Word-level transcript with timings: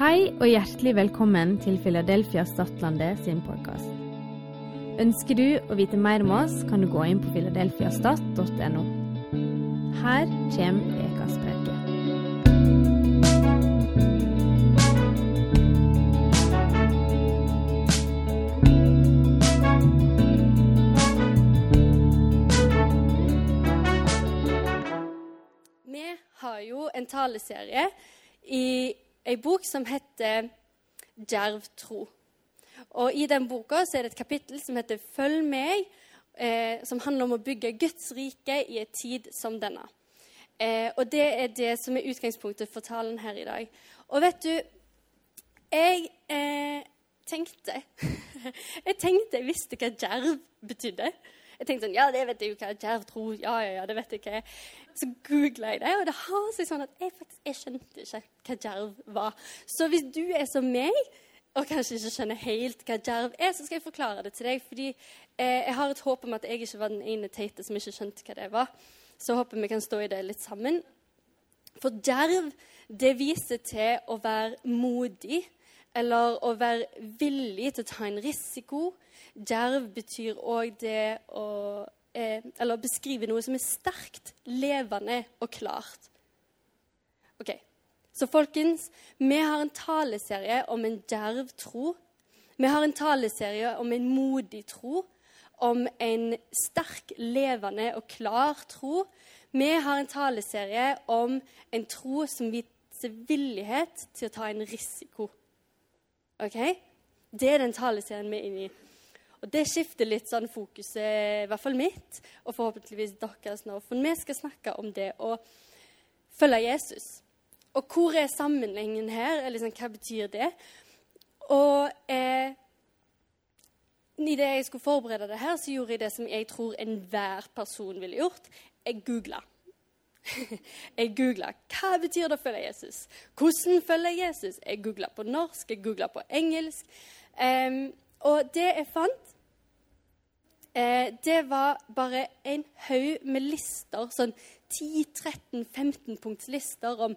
Hei 0.00 0.30
og 0.40 0.46
hjertelig 0.48 0.94
velkommen 0.96 1.58
til 1.60 1.74
Philadelphia 1.84 2.46
Stadlandet 2.48 3.18
sin 3.20 3.42
podkast. 3.44 3.84
Ønsker 4.96 5.36
du 5.36 5.58
å 5.68 5.76
vite 5.76 5.98
mer 6.00 6.24
om 6.24 6.30
oss, 6.38 6.54
kan 6.70 6.80
du 6.80 6.88
gå 6.88 7.02
inn 7.04 7.20
på 7.20 7.28
philadelphiastat.no. 7.34 8.84
Her 10.00 10.24
kommer 10.56 10.88
ukas. 11.04 11.36
Vi 25.84 26.08
har 26.40 26.58
jo 26.70 26.88
en 26.88 27.12
taleserie 27.12 27.84
i 28.48 28.64
ei 29.30 29.38
bok 29.38 29.64
som 29.64 29.84
heter 29.86 30.48
Djerv 31.20 31.62
tro. 31.78 32.08
Og 32.98 33.14
I 33.14 33.26
den 33.30 33.46
boka 33.48 33.84
er 33.84 34.02
det 34.02 34.12
et 34.12 34.18
kapittel 34.18 34.60
som 34.60 34.76
heter 34.76 34.98
'Følg 34.98 35.44
meg', 35.44 35.86
eh, 36.38 36.84
som 36.84 37.00
handler 37.00 37.24
om 37.24 37.32
å 37.32 37.44
bygge 37.44 37.78
Guds 37.78 38.12
rike 38.16 38.64
i 38.68 38.78
en 38.78 38.86
tid 39.02 39.28
som 39.32 39.60
denne. 39.60 39.86
Eh, 40.60 40.90
og 40.96 41.12
Det 41.12 41.40
er 41.42 41.46
det 41.46 41.78
som 41.84 41.96
er 41.96 42.10
utgangspunktet 42.10 42.68
for 42.68 42.80
talen 42.80 43.18
her 43.18 43.32
i 43.32 43.44
dag. 43.44 43.68
Og 44.08 44.22
vet 44.22 44.42
du, 44.42 44.60
jeg 45.72 46.08
eh, 46.28 46.82
tenkte 47.26 47.82
Jeg 48.86 48.96
tenkte 48.98 49.36
jeg 49.36 49.46
visste 49.46 49.76
hva 49.76 49.90
djerv 49.90 50.38
betydde. 50.66 51.12
Jeg 51.58 51.66
tenkte 51.66 51.86
sånn, 51.86 51.94
ja, 51.94 52.10
det 52.10 52.26
vet 52.26 52.40
jeg 52.40 52.50
jo 52.50 52.56
hva 52.56 52.72
djerv 52.72 53.04
tro 53.04 53.32
Ja, 53.32 53.58
ja, 53.60 53.72
ja, 53.72 53.86
det 53.86 53.96
vet 53.96 54.12
jeg 54.12 54.20
hva. 54.24 54.42
Så 54.94 55.08
googla 55.26 55.74
jeg 55.74 55.80
det, 55.82 55.96
og 56.00 56.06
det 56.08 56.14
har 56.18 56.46
seg 56.56 56.68
sånn 56.68 56.84
at 56.84 56.94
jeg 57.00 57.12
faktisk 57.16 57.46
jeg 57.46 57.58
skjønte 57.58 58.04
ikke 58.04 58.22
hva 58.46 58.56
djerv 58.64 59.16
var. 59.16 59.50
Så 59.66 59.88
hvis 59.92 60.06
du 60.14 60.22
er 60.36 60.46
som 60.50 60.66
meg, 60.66 60.96
og 61.58 61.66
kanskje 61.66 61.96
ikke 61.98 62.12
skjønner 62.14 62.38
helt 62.44 62.82
hva 62.86 62.96
djerv 63.02 63.34
er, 63.34 63.52
så 63.54 63.64
skal 63.66 63.78
jeg 63.80 63.86
forklare 63.86 64.22
det 64.26 64.34
til 64.36 64.46
deg. 64.46 64.62
Fordi 64.62 64.88
eh, 64.90 65.62
jeg 65.66 65.76
har 65.76 65.90
et 65.90 66.02
håp 66.06 66.26
om 66.26 66.36
at 66.36 66.46
jeg 66.46 66.62
ikke 66.62 66.82
var 66.82 66.92
den 66.92 67.02
ene 67.02 67.30
teite 67.32 67.66
som 67.66 67.78
ikke 67.78 67.94
skjønte 67.96 68.26
hva 68.26 68.36
det 68.38 68.50
var. 68.52 68.70
Så 69.20 69.36
håper 69.36 69.60
vi 69.60 69.70
kan 69.72 69.82
stå 69.82 70.02
i 70.04 70.10
det 70.10 70.20
litt 70.24 70.42
sammen. 70.42 70.80
For 71.80 71.94
djerv, 72.06 72.52
det 72.86 73.14
viser 73.18 73.60
til 73.66 73.98
å 74.10 74.18
være 74.22 74.58
modig, 74.70 75.42
eller 75.96 76.38
å 76.46 76.54
være 76.58 76.86
villig 77.18 77.74
til 77.74 77.84
å 77.84 77.90
ta 77.90 78.06
en 78.06 78.20
risiko. 78.22 78.82
Djerv 79.34 79.90
betyr 79.94 80.38
òg 80.38 80.78
det 80.80 81.18
å 81.34 81.46
eh, 82.14 82.42
Eller 82.58 82.80
beskrive 82.80 83.28
noe 83.30 83.42
som 83.44 83.56
er 83.56 83.62
sterkt, 83.64 84.34
levende 84.46 85.24
og 85.40 85.50
klart. 85.50 86.10
Ok, 87.40 87.54
Så 88.12 88.26
folkens, 88.26 88.90
vi 89.18 89.38
har 89.38 89.62
en 89.62 89.70
taleserie 89.70 90.64
om 90.68 90.84
en 90.84 90.98
djerv 91.08 91.48
tro. 91.56 91.94
Vi 92.58 92.68
har 92.68 92.82
en 92.84 92.92
taleserie 92.92 93.78
om 93.78 93.92
en 93.92 94.08
modig 94.08 94.66
tro, 94.66 95.06
om 95.58 95.86
en 96.00 96.34
sterk, 96.52 97.14
levende 97.16 97.94
og 97.96 98.08
klar 98.08 98.60
tro. 98.68 99.06
Vi 99.52 99.70
har 99.70 100.00
en 100.00 100.10
taleserie 100.10 100.98
om 101.08 101.40
en 101.72 101.86
tro 101.86 102.26
som 102.28 102.50
viser 102.52 103.14
villighet 103.28 104.06
til 104.12 104.28
å 104.28 104.34
ta 104.34 104.50
en 104.50 104.66
risiko. 104.68 105.30
Ok? 106.40 106.58
Det 107.30 107.48
er 107.48 107.62
den 107.62 107.72
taleserien 107.72 108.28
vi 108.30 108.36
er 108.36 108.48
inne 108.50 108.66
i. 108.66 108.70
Og 109.40 109.48
Det 109.48 109.64
skifter 109.68 110.08
litt 110.08 110.28
sånn 110.28 110.50
fokuset, 110.52 111.44
i 111.44 111.48
hvert 111.48 111.62
fall 111.62 111.78
mitt, 111.78 112.20
og 112.44 112.54
forhåpentligvis 112.56 113.16
deres 113.20 113.64
nå. 113.64 113.78
For 113.86 113.96
vi 113.96 114.12
skal 114.20 114.36
snakke 114.36 114.76
om 114.80 114.90
det 114.92 115.14
å 115.18 115.36
følge 116.36 116.60
Jesus. 116.66 117.06
Og 117.78 117.86
hvor 117.88 118.16
er 118.18 118.28
sammenhengen 118.32 119.08
her? 119.08 119.38
Eller 119.40 119.56
liksom, 119.56 119.72
hva 119.72 119.88
betyr 119.94 120.28
det? 120.32 120.50
Og 121.50 121.88
eh, 122.10 122.52
det 124.20 124.50
jeg 124.50 124.66
skulle 124.66 124.84
forberede 124.84 125.28
det 125.30 125.38
her, 125.40 125.56
så 125.56 125.72
gjorde 125.72 125.96
jeg 125.96 126.02
det 126.02 126.12
som 126.12 126.28
jeg 126.28 126.46
tror 126.50 126.76
enhver 126.78 127.48
person 127.56 128.00
ville 128.00 128.20
gjort. 128.20 128.52
Jeg 128.86 129.02
googla. 129.06 129.40
Jeg 130.98 131.14
googla 131.16 131.48
hva 131.72 131.96
betyr 131.96 132.28
det 132.28 132.36
å 132.36 132.42
følge 132.42 132.66
Jesus. 132.66 132.96
Hvordan 133.40 133.80
følger 133.82 134.18
Jesus? 134.18 134.58
Jeg 134.60 134.82
googla 134.84 135.08
på 135.16 135.24
norsk, 135.24 135.70
jeg 135.72 135.80
googla 135.80 136.10
på 136.12 136.20
engelsk. 136.28 136.84
Um, 137.40 137.86
og 138.28 138.50
det 138.54 138.66
jeg 138.66 138.88
fant, 138.92 139.29
eh, 140.74 141.12
det 141.24 141.42
var 141.50 141.78
bare 141.88 142.26
en 142.44 142.64
haug 142.88 143.24
med 143.24 143.46
lister, 143.48 144.10
sånn 144.14 144.34
10-13-15 144.70 146.20
punkts 146.22 146.48
lister 146.52 147.00
om 147.02 147.16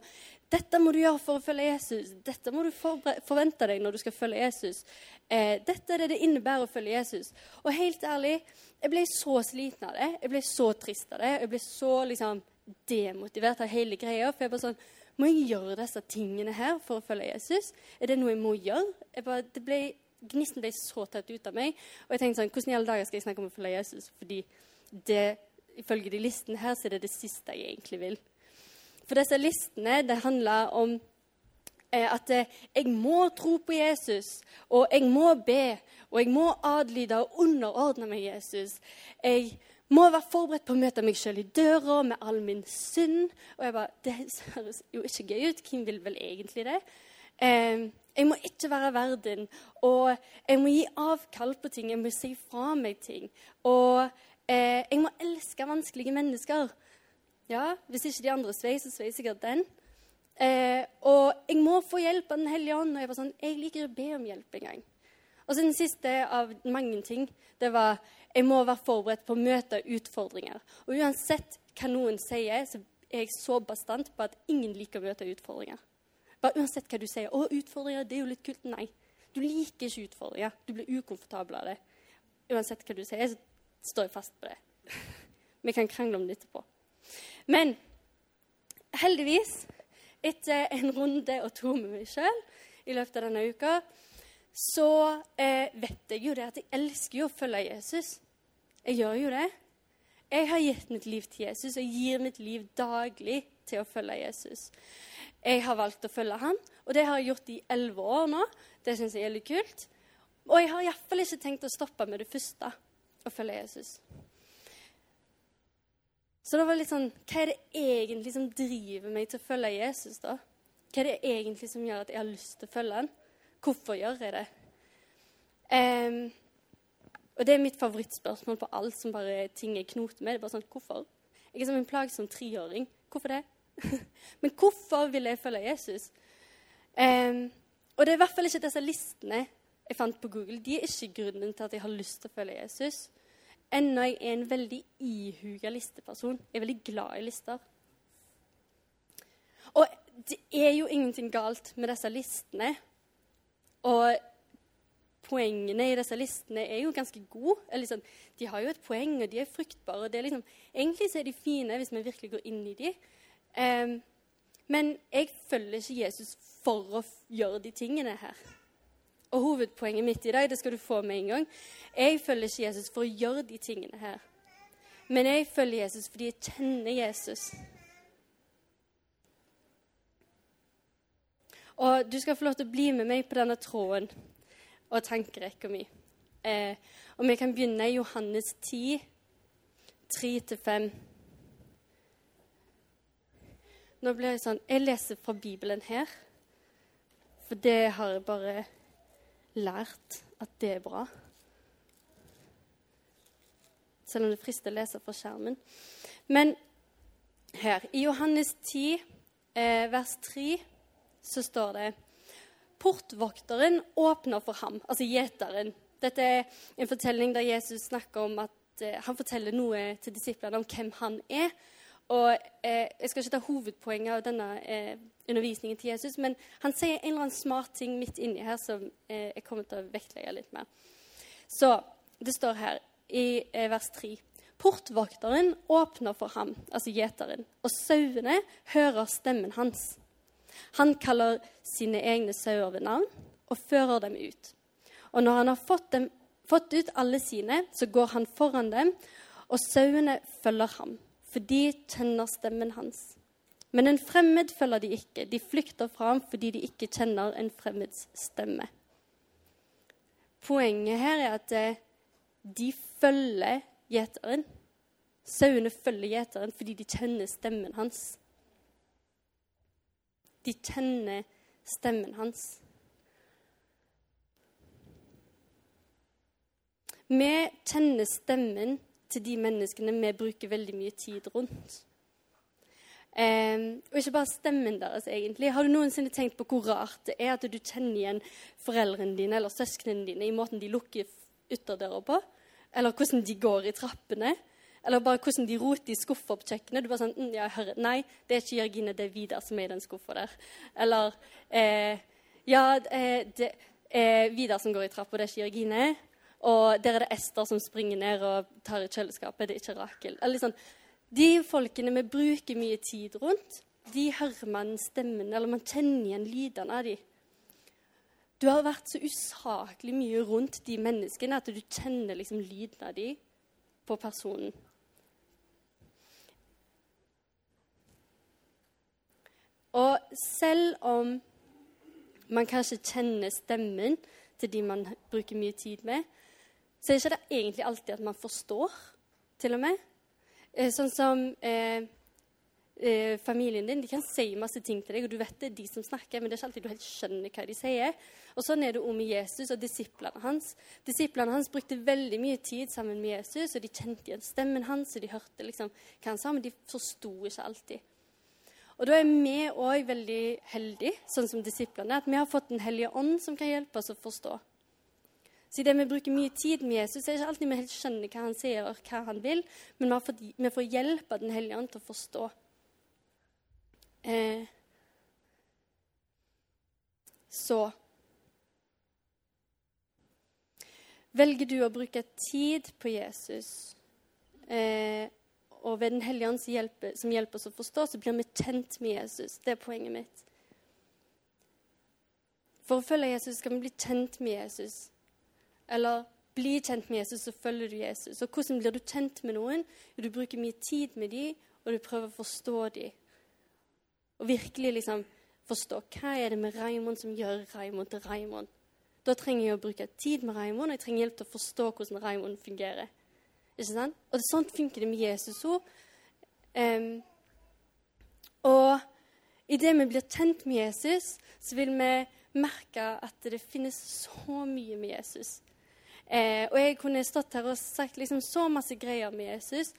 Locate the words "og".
7.64-7.74, 22.08-22.16, 34.70-34.88, 36.12-36.22, 37.20-37.44, 43.58-43.66, 49.82-50.14, 53.68-54.04, 61.02-61.34, 62.96-63.04, 65.44-65.56, 70.88-70.96, 91.44-91.54, 101.80-101.96, 106.88-106.96, 110.48-110.60, 127.34-127.48, 137.98-138.06, 149.74-149.88, 153.90-154.14, 159.24-159.32, 169.34-169.42, 181.78-182.12, 184.94-185.04, 187.18-187.26, 222.14-222.30, 237.66-237.72, 243.50-243.64, 245.14-245.26, 249.50-249.60, 283.92-284.00, 306.44-306.84, 308.28-308.50, 329.74-329.96, 339.56-339.62, 345.08-345.14, 348.36-348.46, 349.54-349.62, 353.56-353.64, 354.98-355.06, 358.82-358.90, 368.66-368.80, 385.62-385.78, 398.22-398.30, 401.64-401.76, 404.20-404.28, 410.72-410.78, 414.10-414.20, 418.48-418.80, 426.52-426.58, 427.48-427.58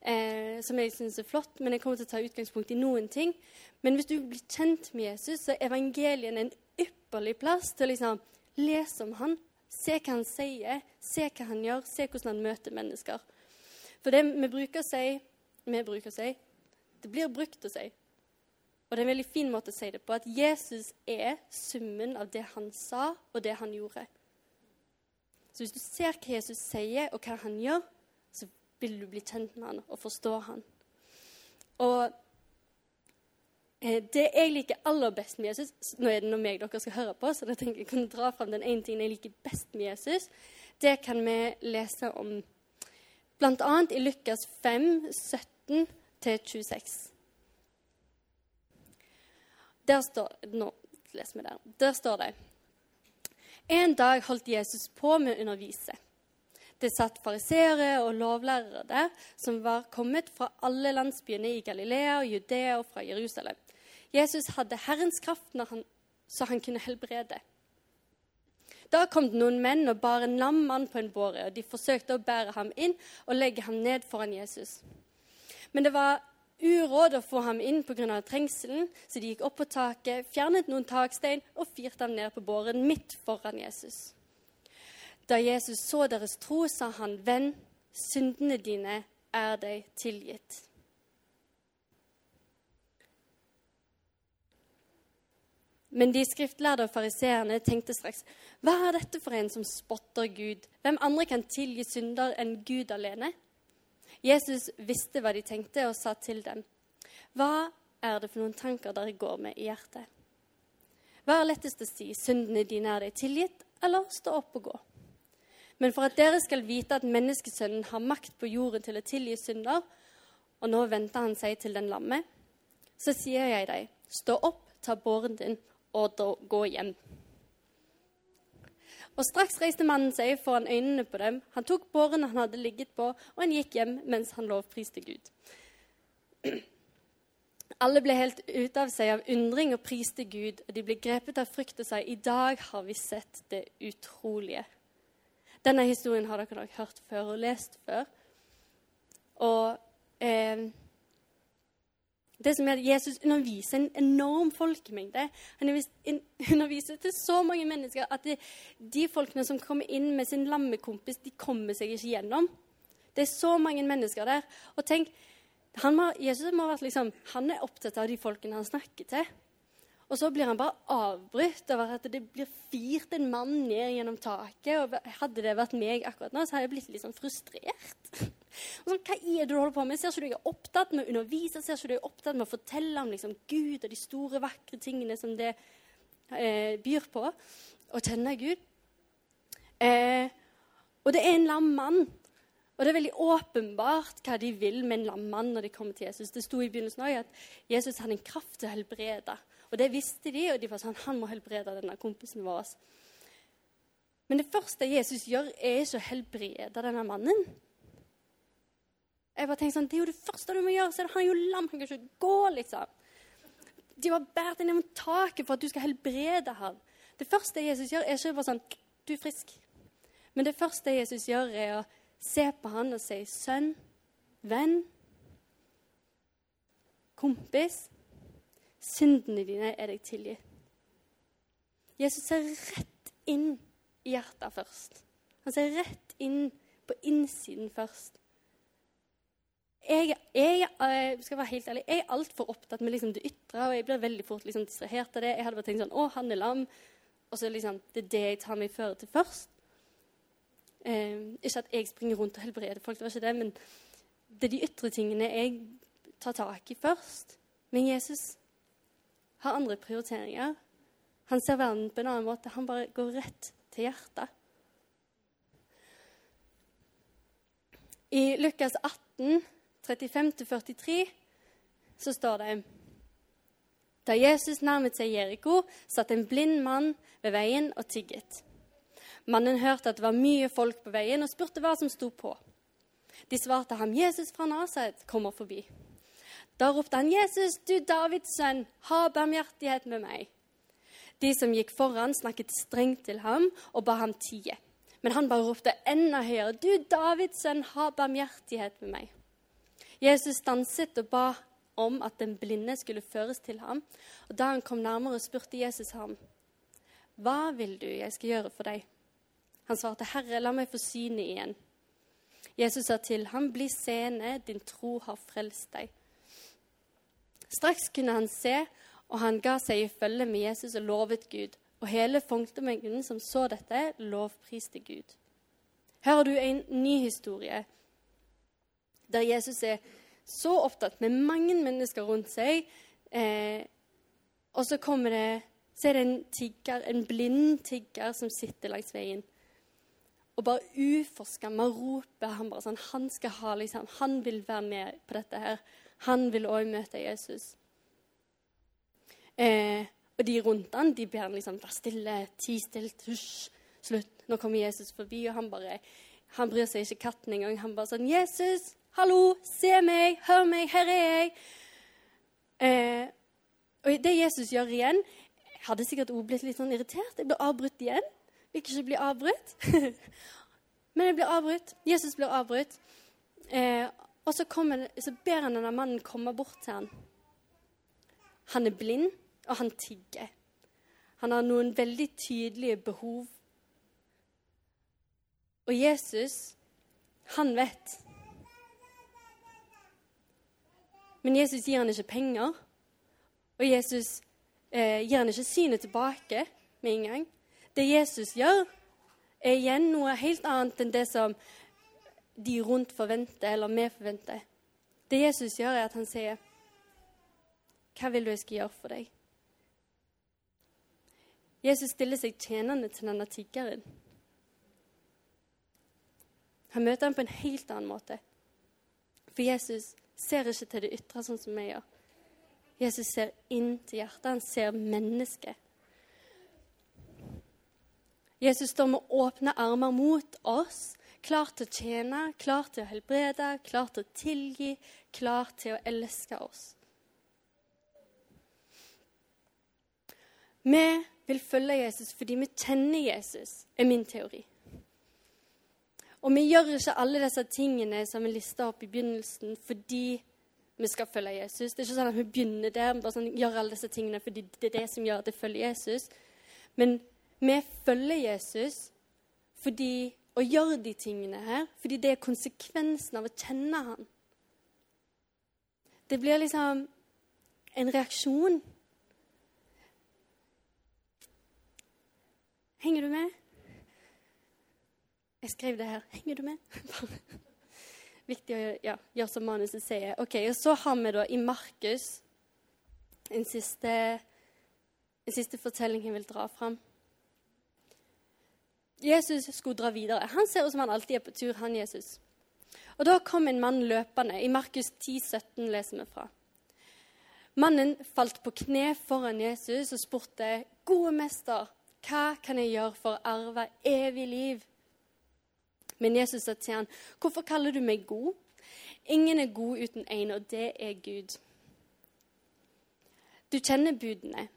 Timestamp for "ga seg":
319.40-319.82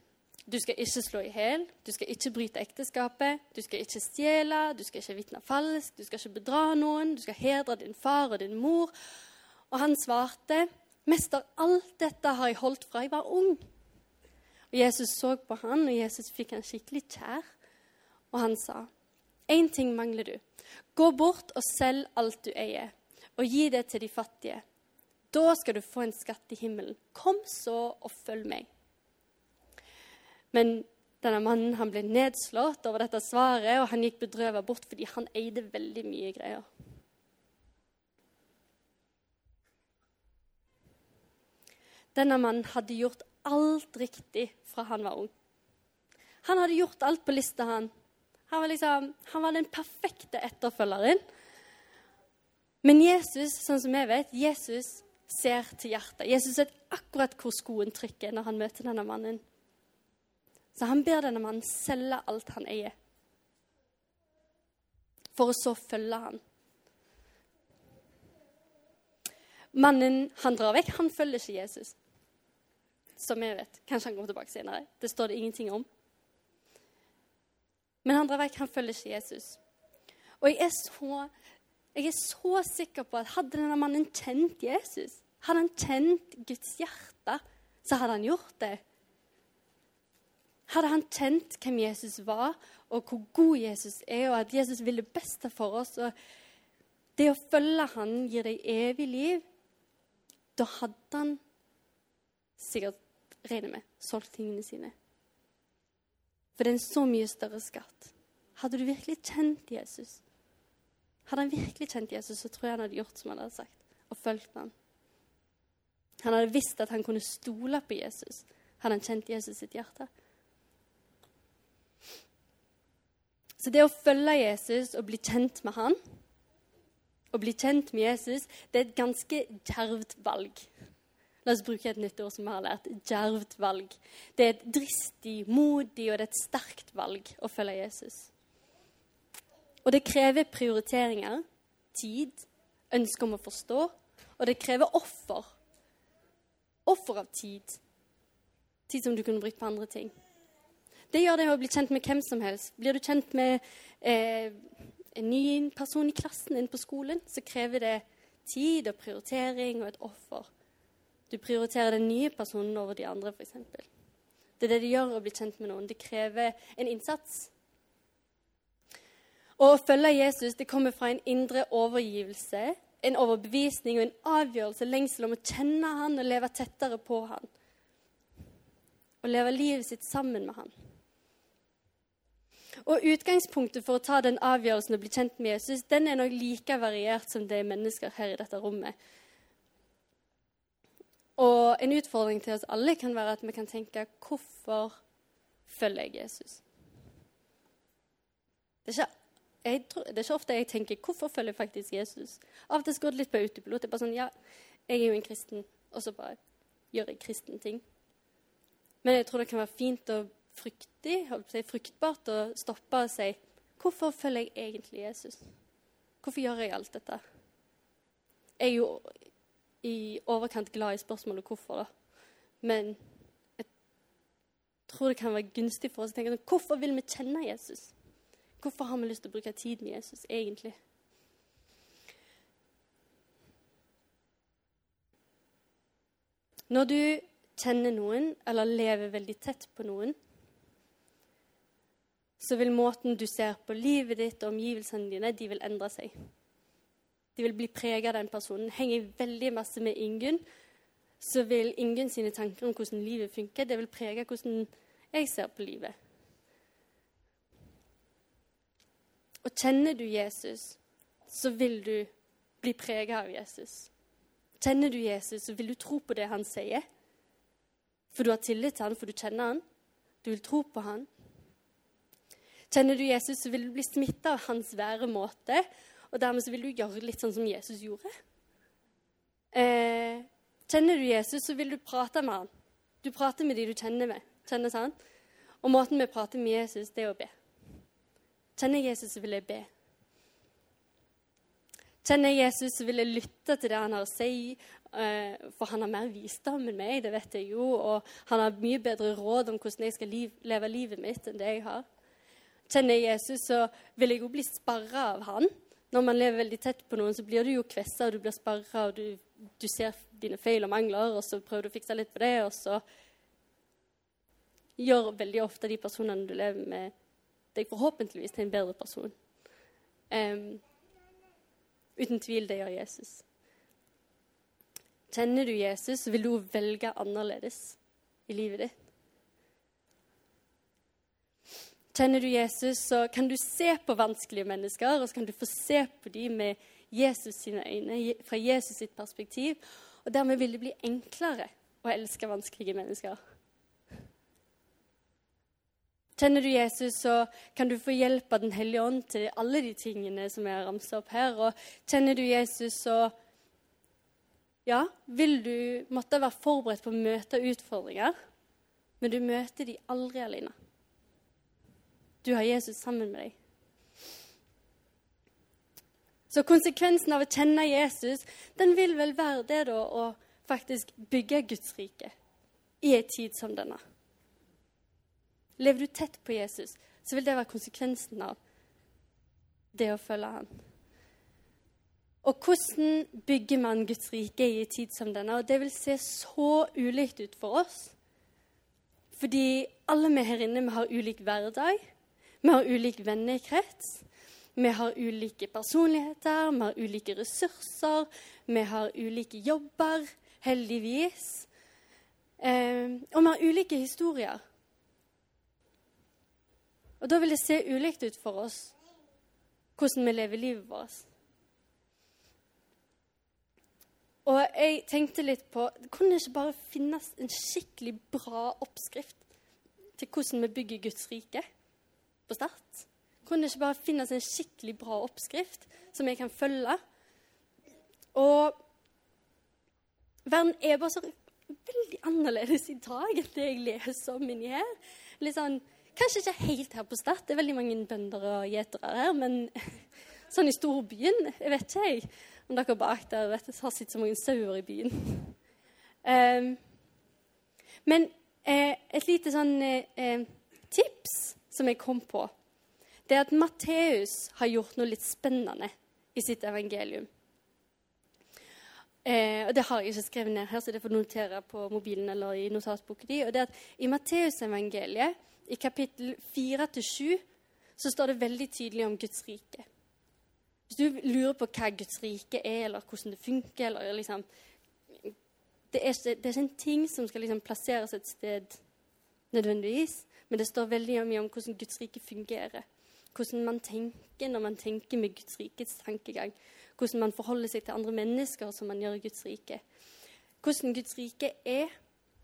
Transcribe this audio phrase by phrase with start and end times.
[0.52, 4.74] Du skal ikke slå i hjel, du skal ikke bryte ekteskapet, du skal ikke stjele,
[4.78, 8.30] du skal ikke vitne falskt, du skal ikke bedra noen, du skal hedre din far
[8.30, 8.94] og din mor.
[9.70, 10.68] Og han svarte,
[11.06, 13.58] 'Mester, alt dette har jeg holdt fra jeg var ung.'
[14.72, 17.42] Og Jesus så på han, og Jesus fikk han skikkelig kjær.
[18.32, 18.86] Og han sa,
[19.48, 20.40] 'Én ting mangler du.
[20.96, 22.92] Gå bort og selg alt du eier,
[23.38, 24.64] og gi det til de fattige.'
[25.36, 26.96] Da skal du få en skatt i himmelen.
[27.12, 28.68] Kom så og følg meg.
[30.56, 30.86] Men
[31.26, 35.28] denne mannen han ble nedslått over dette svaret, og han gikk bedrøvet bort fordi han
[35.36, 36.64] eide veldig mye greier.
[42.16, 45.32] Denne mannen hadde gjort alt riktig fra han var ung.
[46.48, 47.90] Han hadde gjort alt på lista, han.
[48.54, 51.20] Han var, liksom, han var den perfekte etterfølgeren.
[52.86, 54.90] Men Jesus, sånn som jeg vet, Jesus
[55.42, 56.28] ser til hjertet.
[56.30, 59.40] Jesus vet akkurat hvor skoen trykker når han møter denne mannen.
[60.78, 62.94] Så han ber denne mannen selge alt han eier,
[65.36, 66.42] for å så følge han.
[69.76, 71.96] Mannen han drar vekk, han følger ikke Jesus.
[73.20, 73.82] Som jeg vet.
[73.88, 74.86] Kanskje han kommer tilbake senere.
[75.00, 75.84] Det står det ingenting om.
[78.06, 79.56] Men han drar vekk, han følger ikke Jesus.
[80.42, 81.22] Og jeg er så,
[81.96, 86.76] jeg er så sikker på at hadde denne mannen kjent Jesus, hadde han kjent Guds
[86.82, 87.40] hjerte,
[87.86, 88.76] så hadde han gjort det.
[90.74, 92.56] Hadde han kjent hvem Jesus var,
[92.90, 96.14] og hvor god Jesus er, og at Jesus vil det beste for oss, og
[97.18, 99.42] det å følge han gir deg evig liv,
[100.58, 101.34] da hadde han
[102.60, 103.02] sikkert
[103.50, 104.92] regner med, solgt tingene sine.
[106.56, 108.12] For det er en så mye større skatt.
[108.62, 110.20] Hadde du virkelig kjent Jesus,
[111.30, 113.88] hadde han virkelig kjent Jesus, så tror jeg han hadde gjort som han hadde sagt,
[114.10, 114.72] og fulgt ham.
[116.24, 118.44] Han hadde visst at han kunne stole på Jesus,
[118.84, 120.08] hadde han kjent Jesus sitt hjerte.
[123.60, 125.96] Så det å følge Jesus og bli kjent med han,
[127.34, 130.62] å bli kjent med Jesus, det er et ganske djervt valg.
[131.46, 132.88] La oss bruke et nytt ord som vi har lært.
[133.06, 133.92] Djervt valg.
[134.34, 138.18] Det er et dristig, modig og det er et sterkt valg å følge Jesus.
[139.86, 141.44] Og det krever prioriteringer,
[141.94, 142.34] tid,
[142.96, 143.86] ønske om å forstå,
[144.36, 145.46] og det krever offer.
[146.90, 147.78] Offer av tid.
[148.90, 150.10] Tid som du kunne brukt på andre ting.
[151.14, 152.74] Det gjør det å bli kjent med hvem som helst.
[152.82, 153.62] Blir du kjent med
[154.02, 154.50] eh,
[155.16, 157.96] en ny person i klassen din på skolen, så krever det
[158.50, 160.50] tid og prioritering og et offer.
[161.32, 163.56] Du prioriterer den nye personen over de andre, f.eks.
[164.60, 165.88] Det er det det gjør å bli kjent med noen.
[165.90, 167.50] Det krever en innsats.
[169.58, 172.74] Og å følge Jesus det kommer fra en indre overgivelse,
[173.06, 177.52] en overbevisning og en avgjørelse, lengsel om å kjenne han og leve tettere på han.
[179.24, 180.74] Og leve livet sitt sammen med han.
[182.86, 186.34] Og Utgangspunktet for å ta den avgjørelsen og bli kjent med Jesus den er nok
[186.36, 188.94] like variert som det er mennesker her i dette rommet.
[191.38, 194.94] Og en utfordring til oss alle kan være at vi kan tenke hvorfor
[195.66, 196.62] følger jeg Jesus?
[198.86, 202.40] Det er, ikke, tror, det er ikke, ofte jeg tenker hvorfor følger jeg faktisk Jesus?
[202.70, 203.82] Av og til går det litt på autopilot.
[203.82, 204.30] Det er bare sånn, ja,
[204.88, 206.38] jeg er jo en kristen, og så bare
[206.94, 207.82] gjør jeg kristne ting.
[209.04, 211.18] Men jeg tror det kan være fint og fryktig,
[211.68, 213.34] fruktbart å stoppe og si
[213.82, 215.40] hvorfor følger jeg egentlig Jesus?
[216.24, 217.20] Hvorfor gjør jeg alt dette?
[218.56, 218.88] Jeg er jo
[219.86, 221.84] i overkant glad i spørsmålet hvorfor.
[221.84, 221.86] da.
[222.62, 222.96] Men
[223.58, 223.66] jeg
[224.88, 227.92] tror det kan være gunstig for oss å tenke sånn Hvorfor vil vi kjenne Jesus?
[228.62, 230.74] Hvorfor har vi lyst til å bruke tid med Jesus egentlig?
[236.74, 237.00] Når du
[237.62, 240.16] kjenner noen eller lever veldig tett på noen,
[242.42, 246.14] så vil måten du ser på livet ditt og omgivelsene dine, de vil endre seg.
[247.36, 248.72] De vil bli preget av den personen.
[248.72, 250.40] Henger veldig masse med Ingunn,
[251.20, 254.66] så vil Ingunn sine tanker om hvordan livet funker, det vil prege hvordan
[255.14, 255.94] jeg ser på livet.
[259.46, 260.78] Og kjenner du Jesus,
[261.28, 262.06] så vil du
[262.62, 263.92] bli prega av Jesus.
[264.64, 266.82] Kjenner du Jesus, så vil du tro på det han sier.
[268.16, 269.62] For du har tillit til han, for du kjenner han.
[270.26, 271.04] Du vil tro på han.
[272.74, 275.62] Kjenner du Jesus, så vil du bli smitta av hans væremåte
[276.16, 278.08] og dermed så vil du gjøre litt sånn som Jesus gjorde.
[279.52, 280.22] Eh,
[280.72, 282.52] kjenner du Jesus, så vil du prate med han.
[283.04, 284.24] Du prater med de du kjenner med.
[284.48, 284.94] Kjenner han?
[285.60, 287.28] Og måten vi prater med Jesus, det er å be.
[288.56, 289.58] Kjenner jeg Jesus, så vil jeg be.
[292.08, 294.56] Kjenner jeg Jesus, så vil jeg lytte til det han har å si.
[294.96, 297.74] Eh, for han har mer visdom enn meg, det vet jeg jo.
[297.76, 301.44] Og han har mye bedre råd om hvordan jeg skal liv, leve livet mitt, enn
[301.44, 301.84] det jeg har.
[302.72, 303.66] Kjenner jeg Jesus, så
[304.00, 305.52] vil jeg jo bli sparra av han
[305.96, 308.34] når man lever veldig tett på noen, så blir du jo kvessa, og du blir
[308.36, 309.16] sparra, og du,
[309.62, 312.34] du, ser dine feil og mangler, og så prøver du å fikse litt på det,
[312.44, 312.82] og så
[314.82, 316.96] gjør veldig ofte de personene du lever med,
[317.56, 319.14] deg forhåpentligvis til en bedre person.
[320.12, 320.60] Um,
[321.96, 323.14] uten tvil, det gjør Jesus.
[325.16, 327.78] Kjenner du Jesus, vil du velge annerledes
[328.28, 328.85] i livet ditt.
[331.96, 335.48] Kjenner du Jesus, så kan du se på vanskelige mennesker, og så kan du få
[335.48, 339.56] se på dem med Jesus sine øyne, fra Jesus sitt perspektiv.
[340.04, 341.48] Og dermed vil det bli enklere
[341.86, 343.16] å elske vanskelige mennesker.
[346.20, 349.74] Kjenner du Jesus, så kan du få hjelp av Den hellige ånd til alle de
[349.80, 351.40] tingene som jeg har ramsa opp her.
[351.40, 353.10] Og kjenner du Jesus, så
[354.68, 355.58] ja, vil du
[355.96, 358.16] måtte være forberedt på å møte utfordringer,
[359.00, 360.52] men du møter de aldri alene.
[362.26, 363.34] Du har Jesus sammen med deg.
[366.36, 368.26] Så konsekvensen av å kjenne Jesus,
[368.60, 370.08] den vil vel være det da å
[370.50, 372.10] faktisk bygge Guds rike
[372.84, 373.78] i en tid som denne.
[375.62, 378.36] Lever du tett på Jesus, så vil det være konsekvensen av
[379.78, 380.50] det å følge han.
[382.26, 385.38] Og hvordan bygger man Guds rike i en tid som denne?
[385.38, 387.92] Og det vil se så ulikt ut for oss.
[389.22, 391.80] Fordi alle vi her inne vi har ulik hverdag.
[392.46, 394.04] Vi har ulik vennekrets.
[394.54, 398.06] Vi har ulike personligheter, vi har ulike ressurser,
[398.46, 400.06] vi har ulike jobber,
[400.46, 401.48] heldigvis.
[402.38, 404.38] Eh, og vi har ulike historier.
[407.02, 408.60] Og da vil det se ulikt ut for oss
[409.76, 411.02] hvordan vi lever livet vårt.
[414.30, 419.18] Og jeg tenkte litt på Det kunne ikke bare finnes en skikkelig bra oppskrift
[419.98, 421.42] til hvordan vi bygger Guds rike
[422.28, 422.86] på Start?
[423.26, 426.78] Kunne det ikke bare finnes en skikkelig bra oppskrift som jeg kan følge?
[428.22, 428.56] Og
[430.26, 431.04] verden er bare så
[431.46, 434.76] veldig annerledes i dag enn det jeg leser om inni her.
[435.24, 435.60] Litt sånn,
[435.96, 439.46] Kanskje ikke helt her på Start, det er veldig mange bønder og gjetere her, men
[440.34, 442.02] sånn i storbyen, jeg vet ikke jeg
[442.50, 444.92] om dere bak der vet, har sett så mange sauer i byen.
[446.04, 446.50] Um,
[447.90, 448.10] men
[448.44, 450.45] eh, et lite sånn eh, tips
[451.56, 452.26] som jeg kom på,
[453.10, 455.70] det er at Matteus har gjort noe litt spennende
[456.16, 457.06] i sitt evangelium.
[459.06, 461.68] Eh, og Det har jeg ikke skrevet ned her, så det får du notere på
[461.70, 463.28] mobilen eller i notatboken din.
[463.28, 467.20] Og det er at I Matteusevangeliet, i kapittel 4-7,
[467.78, 469.66] så står det veldig tydelig om Guds rike.
[470.66, 474.24] Hvis du lurer på hva Guds rike er, eller hvordan det funker eller liksom,
[475.74, 478.58] det, er ikke, det er ikke en ting som skal liksom plasseres et sted
[479.32, 482.66] nødvendigvis, men det står veldig mye om hvordan Guds rike fungerer.
[483.16, 486.34] Hvordan man tenker når man tenker med Guds rikets tankegang
[486.78, 489.60] hvordan man forholder seg til andre mennesker som man gjør i Guds rike.
[490.44, 491.70] Hvordan Guds rike er,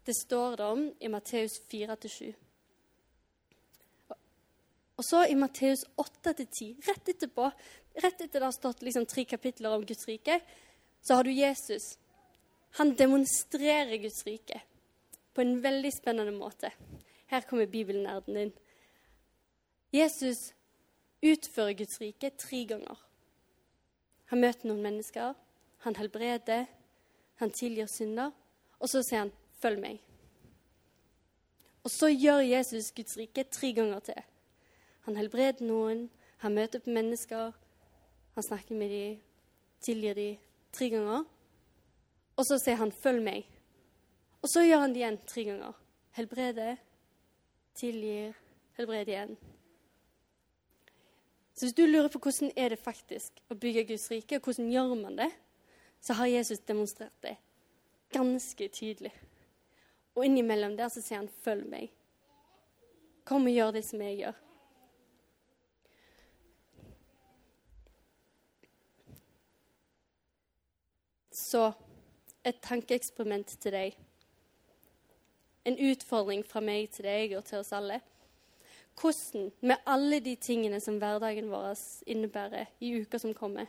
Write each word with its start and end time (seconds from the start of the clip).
det 0.06 0.16
står 0.18 0.58
det 0.60 0.66
om 0.66 0.88
i 1.00 1.12
Matteus 1.12 1.60
4-7. 1.72 2.32
Og 5.00 5.06
så 5.08 5.24
i 5.26 5.38
Matteus 5.40 5.86
8-10, 5.98 6.76
rett 6.86 7.14
etterpå, 7.16 7.48
rett 8.04 8.20
etter 8.22 8.40
det 8.40 8.46
har 8.46 8.54
stått 8.54 8.84
liksom 8.86 9.08
tre 9.10 9.24
kapitler 9.26 9.74
om 9.74 9.86
Guds 9.88 10.06
rike, 10.10 10.38
så 11.02 11.18
har 11.18 11.26
du 11.26 11.32
Jesus. 11.32 11.96
Han 12.78 12.94
demonstrerer 12.96 13.96
Guds 14.04 14.22
rike 14.28 14.62
på 15.34 15.42
en 15.42 15.56
veldig 15.64 15.94
spennende 15.96 16.36
måte. 16.36 16.70
Her 17.32 17.41
kommer 17.48 17.65
bibelnerden 17.65 18.38
inn. 18.38 18.52
Jesus 19.94 20.52
utfører 21.24 21.78
Guds 21.80 22.02
rike 22.02 22.30
tre 22.36 22.65
ganger. 22.67 22.98
Han 24.32 24.41
møter 24.44 24.67
noen 24.67 24.84
mennesker, 24.84 25.34
han 25.86 25.96
helbreder, 25.96 26.65
han 27.39 27.52
tilgir 27.56 27.88
synder. 27.88 28.32
Og 28.80 28.89
så 28.89 29.04
sier 29.04 29.20
han 29.20 29.32
'følg 29.62 29.80
meg'. 29.80 30.02
Og 31.84 31.91
så 31.91 32.08
gjør 32.08 32.39
Jesus 32.39 32.91
Guds 32.91 33.17
rike 33.17 33.44
tre 33.44 33.74
ganger 33.74 34.00
til. 34.00 34.22
Han 35.02 35.15
helbreder 35.15 35.65
noen, 35.65 36.10
han 36.38 36.54
møter 36.54 36.80
på 36.80 36.89
mennesker, 36.89 37.52
han 38.36 38.44
snakker 38.44 38.76
med 38.76 38.89
dem, 38.89 39.20
tilgir 39.82 40.13
dem 40.13 40.38
tre 40.72 40.89
ganger. 40.89 41.24
Og 42.36 42.46
så 42.46 42.58
sier 42.58 42.76
han 42.76 42.91
'følg 42.91 43.24
meg'. 43.24 43.46
Og 44.41 44.50
så 44.50 44.63
gjør 44.63 44.80
han 44.80 44.89
det 44.89 44.98
igjen 44.98 45.26
tre 45.28 45.44
ganger. 45.44 45.74
Helbreder, 46.12 46.78
tilgir, 47.78 48.34
helbreder 48.78 49.14
igjen. 49.14 49.38
Så 51.54 51.66
hvis 51.66 51.78
du 51.78 51.86
lurer 51.86 52.10
på 52.10 52.20
hvordan 52.20 52.52
er 52.56 52.74
det 52.74 52.80
faktisk 52.80 53.42
å 53.52 53.56
bygge 53.56 53.84
Guds 53.92 54.10
rike, 54.12 54.40
og 54.40 54.48
hvordan 54.48 54.72
gjør 54.72 54.94
man 54.98 55.18
det, 55.20 55.32
så 56.02 56.14
har 56.18 56.32
Jesus 56.32 56.64
demonstrert 56.66 57.18
det 57.22 57.36
ganske 58.12 58.68
tydelig. 58.68 59.12
Og 60.16 60.26
innimellom 60.26 60.78
der 60.78 60.90
så 60.90 61.02
sier 61.02 61.18
han 61.18 61.30
'følg 61.30 61.68
meg'. 61.70 61.92
Kom 63.26 63.46
og 63.46 63.52
gjør 63.52 63.72
det 63.72 63.86
som 63.86 64.02
jeg 64.02 64.18
gjør. 64.18 64.34
Så 71.32 71.72
et 72.46 72.62
tankeeksperiment 72.62 73.48
til 73.48 73.72
deg. 73.72 73.98
En 75.65 75.78
utfordring 75.78 76.45
fra 76.47 76.62
meg 76.63 76.89
til 76.95 77.06
deg 77.06 77.36
og 77.38 77.45
til 77.45 77.62
oss 77.62 77.74
alle 77.76 78.02
hvordan, 79.02 79.52
med 79.62 79.76
alle 79.86 80.19
de 80.19 80.36
tingene 80.36 80.80
som 80.80 80.97
hverdagen 81.00 81.50
vår 81.50 81.80
innebærer 82.06 82.69
i 82.80 82.91
uka 83.02 83.17
som 83.17 83.34
kommer, 83.34 83.65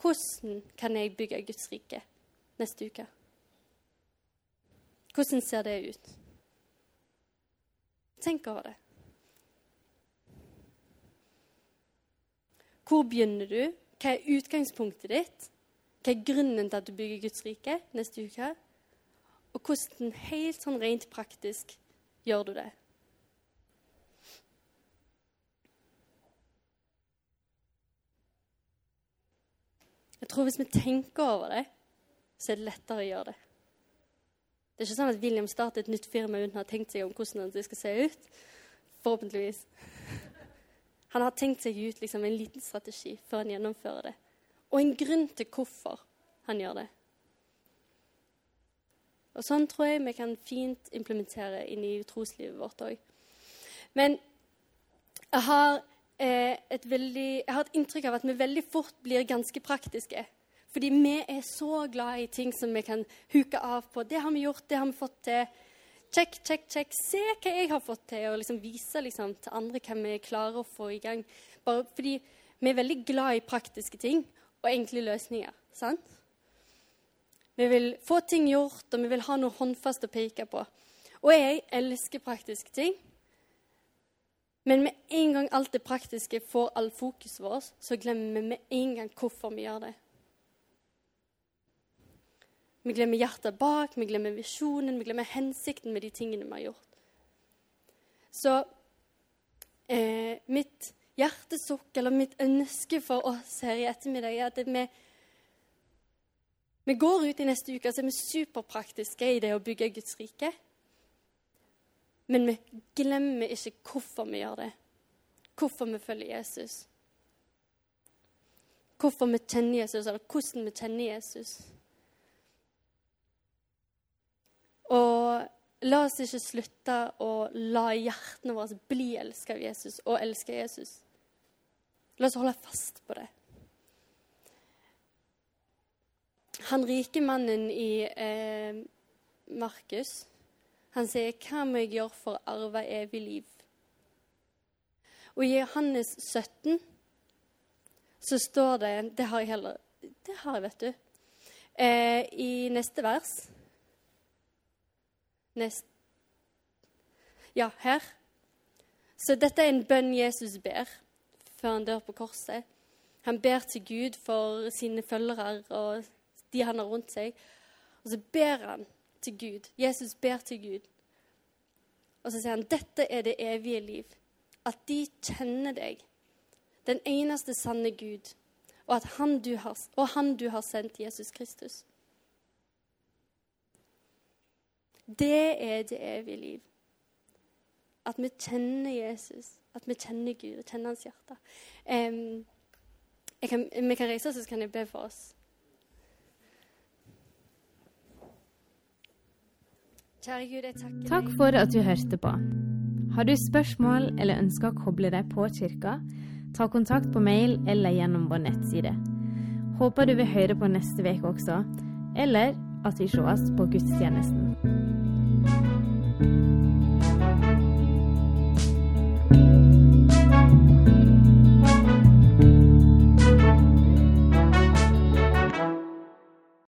hvordan 0.00 0.62
kan 0.78 0.96
jeg 0.96 1.16
bygge 1.16 1.42
Guds 1.46 1.68
rike 1.72 2.00
neste 2.58 2.86
uke? 2.86 3.06
Hvordan 5.14 5.40
ser 5.40 5.62
det 5.62 5.88
ut? 5.88 6.10
Tenk 8.20 8.46
over 8.46 8.62
det. 8.62 8.74
Hvor 12.88 13.02
begynner 13.02 13.46
du? 13.46 13.72
Hva 14.00 14.14
er 14.14 14.26
utgangspunktet 14.36 15.10
ditt? 15.10 15.50
Hva 16.04 16.12
er 16.12 16.24
grunnen 16.24 16.68
til 16.68 16.76
at 16.76 16.86
du 16.86 16.92
bygger 16.92 17.20
Guds 17.20 17.44
rike 17.46 17.78
neste 17.96 18.24
uke? 18.24 18.54
Og 19.54 19.62
hvordan 19.62 20.10
helt 20.28 20.62
sånn 20.62 20.80
rent 20.82 21.06
praktisk 21.12 21.76
gjør 22.26 22.48
du 22.48 22.52
det? 22.56 22.70
Jeg 30.24 30.30
tror 30.32 30.46
hvis 30.48 30.58
vi 30.58 30.64
tenker 30.72 31.22
over 31.22 31.50
det, 31.52 31.64
så 32.40 32.52
er 32.52 32.60
det 32.60 32.68
lettere 32.70 33.02
å 33.02 33.04
gjøre 33.06 33.32
det. 33.32 33.40
Det 34.74 34.82
er 34.82 34.88
ikke 34.88 34.96
sånn 34.96 35.12
at 35.12 35.20
William 35.22 35.46
starter 35.50 35.84
et 35.84 35.90
nytt 35.92 36.06
firma 36.10 36.40
uten 36.40 36.56
å 36.56 36.62
ha 36.62 36.66
tenkt 36.66 36.94
seg 36.94 37.04
om 37.04 37.12
hvordan 37.14 37.52
det 37.52 37.62
skal 37.66 37.78
se 37.78 37.92
ut. 38.08 38.24
Forhåpentligvis. 39.04 39.60
Han 41.14 41.22
har 41.22 41.36
tenkt 41.38 41.62
seg 41.62 41.76
ut 41.78 42.00
liksom, 42.02 42.24
en 42.26 42.34
liten 42.34 42.64
strategi 42.64 43.12
før 43.28 43.44
han 43.44 43.52
gjennomfører 43.52 44.08
det. 44.08 44.14
Og 44.72 44.80
en 44.80 44.94
grunn 44.98 45.28
til 45.36 45.46
hvorfor 45.54 46.00
han 46.48 46.62
gjør 46.64 46.80
det. 46.80 46.88
Og 49.34 49.44
Sånn 49.44 49.66
tror 49.66 49.88
jeg 49.88 50.04
vi 50.04 50.14
kan 50.14 50.36
fint 50.46 50.92
implementere 50.92 51.64
inn 51.70 51.84
i 51.84 51.96
troslivet 52.06 52.58
vårt 52.58 52.84
òg. 52.86 52.98
Men 53.94 54.18
jeg 55.30 55.42
har 55.48 55.82
Eh, 56.14 56.54
et 56.70 56.84
veldig, 56.86 57.42
jeg 57.42 57.54
har 57.54 57.66
et 57.66 57.74
inntrykk 57.74 58.06
av 58.06 58.20
at 58.20 58.24
vi 58.28 58.36
veldig 58.38 58.62
fort 58.70 58.94
blir 59.02 59.26
ganske 59.26 59.60
praktiske. 59.60 60.22
Fordi 60.70 60.90
vi 60.94 61.14
er 61.18 61.40
så 61.46 61.86
glad 61.90 62.22
i 62.22 62.26
ting 62.30 62.52
som 62.54 62.74
vi 62.74 62.82
kan 62.86 63.04
huke 63.32 63.58
av 63.58 63.88
på. 63.92 64.02
Det 64.06 64.20
har 64.22 64.30
vi 64.30 64.44
gjort, 64.44 64.68
det 64.68 64.78
har 64.78 64.86
vi 64.86 64.98
fått 64.98 65.20
til. 65.26 65.46
Check, 66.14 66.38
check, 66.46 66.68
check. 66.70 66.94
Se 66.94 67.18
hva 67.18 67.50
jeg 67.50 67.70
har 67.70 67.82
fått 67.82 68.06
til, 68.08 68.28
og 68.30 68.38
liksom 68.38 68.60
vise 68.62 69.02
liksom, 69.02 69.34
til 69.42 69.54
andre 69.58 69.82
hva 69.82 69.98
vi 69.98 70.18
klarer 70.22 70.60
å 70.62 70.66
få 70.76 70.92
i 70.94 71.00
gang. 71.02 71.24
Bare 71.66 71.86
fordi 71.96 72.20
vi 72.60 72.70
er 72.70 72.78
veldig 72.78 73.00
glad 73.06 73.38
i 73.38 73.46
praktiske 73.46 73.98
ting 73.98 74.22
og 74.62 74.70
enkle 74.70 75.02
løsninger. 75.02 75.50
sant? 75.74 76.00
Vi 77.54 77.66
vil 77.70 77.92
få 78.02 78.20
ting 78.26 78.48
gjort, 78.50 78.86
og 78.92 79.02
vi 79.02 79.10
vil 79.12 79.24
ha 79.28 79.36
noe 79.38 79.54
håndfast 79.54 80.06
å 80.06 80.10
peke 80.10 80.46
på. 80.50 80.64
Og 81.24 81.32
jeg 81.32 81.62
elsker 81.72 82.22
praktiske 82.24 82.72
ting. 82.74 82.96
Men 84.64 84.82
med 84.86 84.96
en 85.12 85.34
gang 85.36 85.50
alt 85.52 85.72
det 85.72 85.84
praktiske 85.84 86.40
får 86.40 86.72
all 86.78 86.90
fokuset 86.90 87.42
vårt, 87.44 87.68
så 87.80 87.98
glemmer 88.00 88.40
vi 88.40 88.48
med 88.54 88.72
en 88.72 88.94
gang 88.98 89.12
hvorfor 89.12 89.52
vi 89.54 89.66
gjør 89.66 89.84
det. 89.86 89.92
Vi 92.84 92.92
glemmer 92.96 93.20
hjertet 93.20 93.56
bak, 93.60 93.94
vi 93.96 94.08
glemmer 94.08 94.34
visjonen, 94.36 94.98
vi 95.00 95.06
glemmer 95.08 95.28
hensikten 95.28 95.92
med 95.92 96.04
de 96.04 96.10
tingene 96.12 96.44
vi 96.44 96.56
har 96.58 96.66
gjort. 96.66 96.98
Så 98.34 98.56
eh, 99.88 100.40
mitt 100.52 100.90
hjertesukk, 101.16 101.88
eller 101.96 102.12
mitt 102.12 102.34
ønske 102.42 103.00
for 103.04 103.24
oss 103.30 103.60
her 103.64 103.80
i 103.80 103.86
ettermiddag, 103.88 104.36
er 104.36 104.50
at 104.50 104.60
vi, 104.64 104.84
vi 106.84 106.94
går 107.00 107.26
ut 107.26 107.40
i 107.40 107.48
neste 107.48 107.74
uke 107.74 107.90
og 107.90 107.98
er 107.98 108.06
vi 108.08 108.14
superpraktiske 108.16 109.28
i 109.36 109.40
det 109.40 109.54
å 109.56 109.62
bygge 109.64 109.92
Guds 109.96 110.16
rike. 110.20 110.50
Men 112.32 112.48
vi 112.48 112.56
glemmer 112.96 113.52
ikke 113.52 113.74
hvorfor 113.88 114.28
vi 114.28 114.42
gjør 114.42 114.64
det. 114.64 114.70
Hvorfor 115.56 115.88
vi 115.88 116.00
følger 116.02 116.36
Jesus. 116.36 116.84
Hvorfor 119.00 119.28
vi 119.32 119.40
kjenner 119.40 119.82
Jesus, 119.82 120.06
eller 120.06 120.22
hvordan 120.28 120.68
vi 120.68 120.76
kjenner 120.76 121.04
Jesus. 121.14 121.56
Og 124.92 125.44
La 125.84 126.04
oss 126.06 126.16
ikke 126.22 126.40
slutte 126.40 126.94
å 127.20 127.46
la 127.52 127.90
hjertene 127.92 128.54
våre 128.56 128.76
bli 128.88 129.14
elska 129.20 129.56
av 129.56 129.60
Jesus 129.60 129.98
og 130.06 130.16
elske 130.16 130.54
Jesus. 130.56 130.94
La 132.16 132.30
oss 132.30 132.38
holde 132.40 132.54
fast 132.64 133.02
på 133.04 133.16
det. 133.18 133.26
Han 136.60 136.86
rike 136.86 137.20
mannen 137.20 137.70
i 137.70 138.02
eh, 138.16 138.74
Markus, 139.46 140.26
han 140.94 141.08
sier, 141.10 141.32
'Hva 141.32 141.64
må 141.66 141.82
jeg 141.82 141.90
gjøre 141.96 142.10
for 142.14 142.38
å 142.38 142.42
arve 142.46 142.84
evig 142.86 143.20
liv?' 143.20 143.54
Og 145.34 145.44
i 145.44 145.58
Johannes 145.58 146.14
17 146.18 146.78
så 148.20 148.38
står 148.38 148.76
det 148.76 149.16
Det 149.18 149.26
har 149.26 149.40
jeg 149.40 149.48
heller 149.48 149.76
Det 150.26 150.36
har 150.36 150.54
jeg, 150.54 150.62
vet 150.62 150.80
du. 150.80 150.94
Eh, 151.78 152.22
I 152.32 152.68
neste 152.68 153.02
vers 153.02 153.50
Nest, 155.54 155.86
Ja, 157.54 157.70
her. 157.78 158.02
Så 159.16 159.34
dette 159.34 159.62
er 159.62 159.68
en 159.68 159.84
bønn 159.86 160.14
Jesus 160.14 160.58
ber 160.58 160.88
før 161.60 161.76
han 161.76 161.84
dør 161.84 161.98
på 161.98 162.12
korset. 162.12 162.64
Han 163.22 163.38
ber 163.40 163.58
til 163.58 163.84
Gud 163.86 164.18
for 164.18 164.70
sine 164.70 165.02
følgere 165.02 165.62
og 165.70 166.04
de 166.54 166.64
han 166.64 166.80
har 166.80 166.88
rundt 166.88 167.12
seg. 167.12 167.36
Og 168.04 168.14
så 168.14 168.20
ber 168.32 168.66
han 168.66 168.86
til 169.24 169.38
Gud. 169.38 169.70
Jesus 169.78 170.14
ber 170.14 170.42
til 170.46 170.62
Gud. 170.62 170.88
Og 172.24 172.32
så 172.32 172.40
sier 172.40 172.56
han 172.56 172.66
dette 172.70 173.06
er 173.12 173.24
det 173.26 173.36
evige 173.38 173.80
liv. 173.84 174.16
At 174.64 174.78
de 174.88 175.02
kjenner 175.20 175.76
deg, 175.76 176.00
den 176.88 177.00
eneste 177.04 177.54
sanne 177.56 177.90
Gud, 177.92 178.32
og, 178.86 178.96
at 178.96 179.04
han 179.16 179.38
du 179.44 179.56
har, 179.56 179.78
og 179.96 180.08
han 180.08 180.36
du 180.36 180.48
har 180.52 180.60
sendt, 180.64 181.00
Jesus 181.00 181.30
Kristus. 181.30 181.84
Det 185.06 185.62
er 185.62 185.82
det 185.82 185.98
evige 186.00 186.36
liv. 186.36 186.60
At 188.06 188.18
vi 188.18 188.28
kjenner 188.28 188.90
Jesus, 188.90 189.58
at 189.74 189.88
vi 189.88 189.94
kjenner 189.94 190.32
Gud 190.32 190.58
og 190.58 190.64
kjenner 190.64 190.92
hans 190.92 191.04
hjerte. 191.04 191.36
Um, 191.88 192.44
kan, 193.48 193.68
vi 193.88 193.94
kan 193.94 194.08
reise 194.08 194.28
oss, 194.28 194.36
så 194.36 194.48
kan 194.48 194.60
jeg 194.60 194.72
be 194.72 194.86
for 194.86 194.98
oss. 194.98 195.33
Kjære 200.24 200.46
Gud, 200.48 200.62
jeg 200.64 200.74
takker 200.80 201.08
Takk 201.08 201.26
for 201.36 201.56
at 201.60 201.72
du 201.74 201.82
hørte 201.84 202.16
på. 202.16 202.30
Har 203.12 203.26
du 203.28 203.34
spørsmål 203.36 204.06
eller 204.16 204.38
ønsker 204.40 204.70
å 204.70 204.78
koble 204.78 205.10
deg 205.12 205.28
på 205.28 205.44
kirka, 205.52 205.98
ta 206.56 206.64
kontakt 206.72 207.10
på 207.12 207.20
mail 207.20 207.58
eller 207.68 207.92
gjennom 207.92 208.24
vår 208.30 208.40
nettside. 208.46 208.94
Håper 209.76 210.08
du 210.08 210.14
vil 210.16 210.32
høre 210.32 210.56
på 210.56 210.70
neste 210.72 211.04
uke 211.04 211.28
også, 211.34 211.60
eller 212.16 212.56
at 212.88 213.04
vi 213.04 213.10
sees 213.12 213.50
på 213.58 213.68
gudstjenesten. 213.76 214.54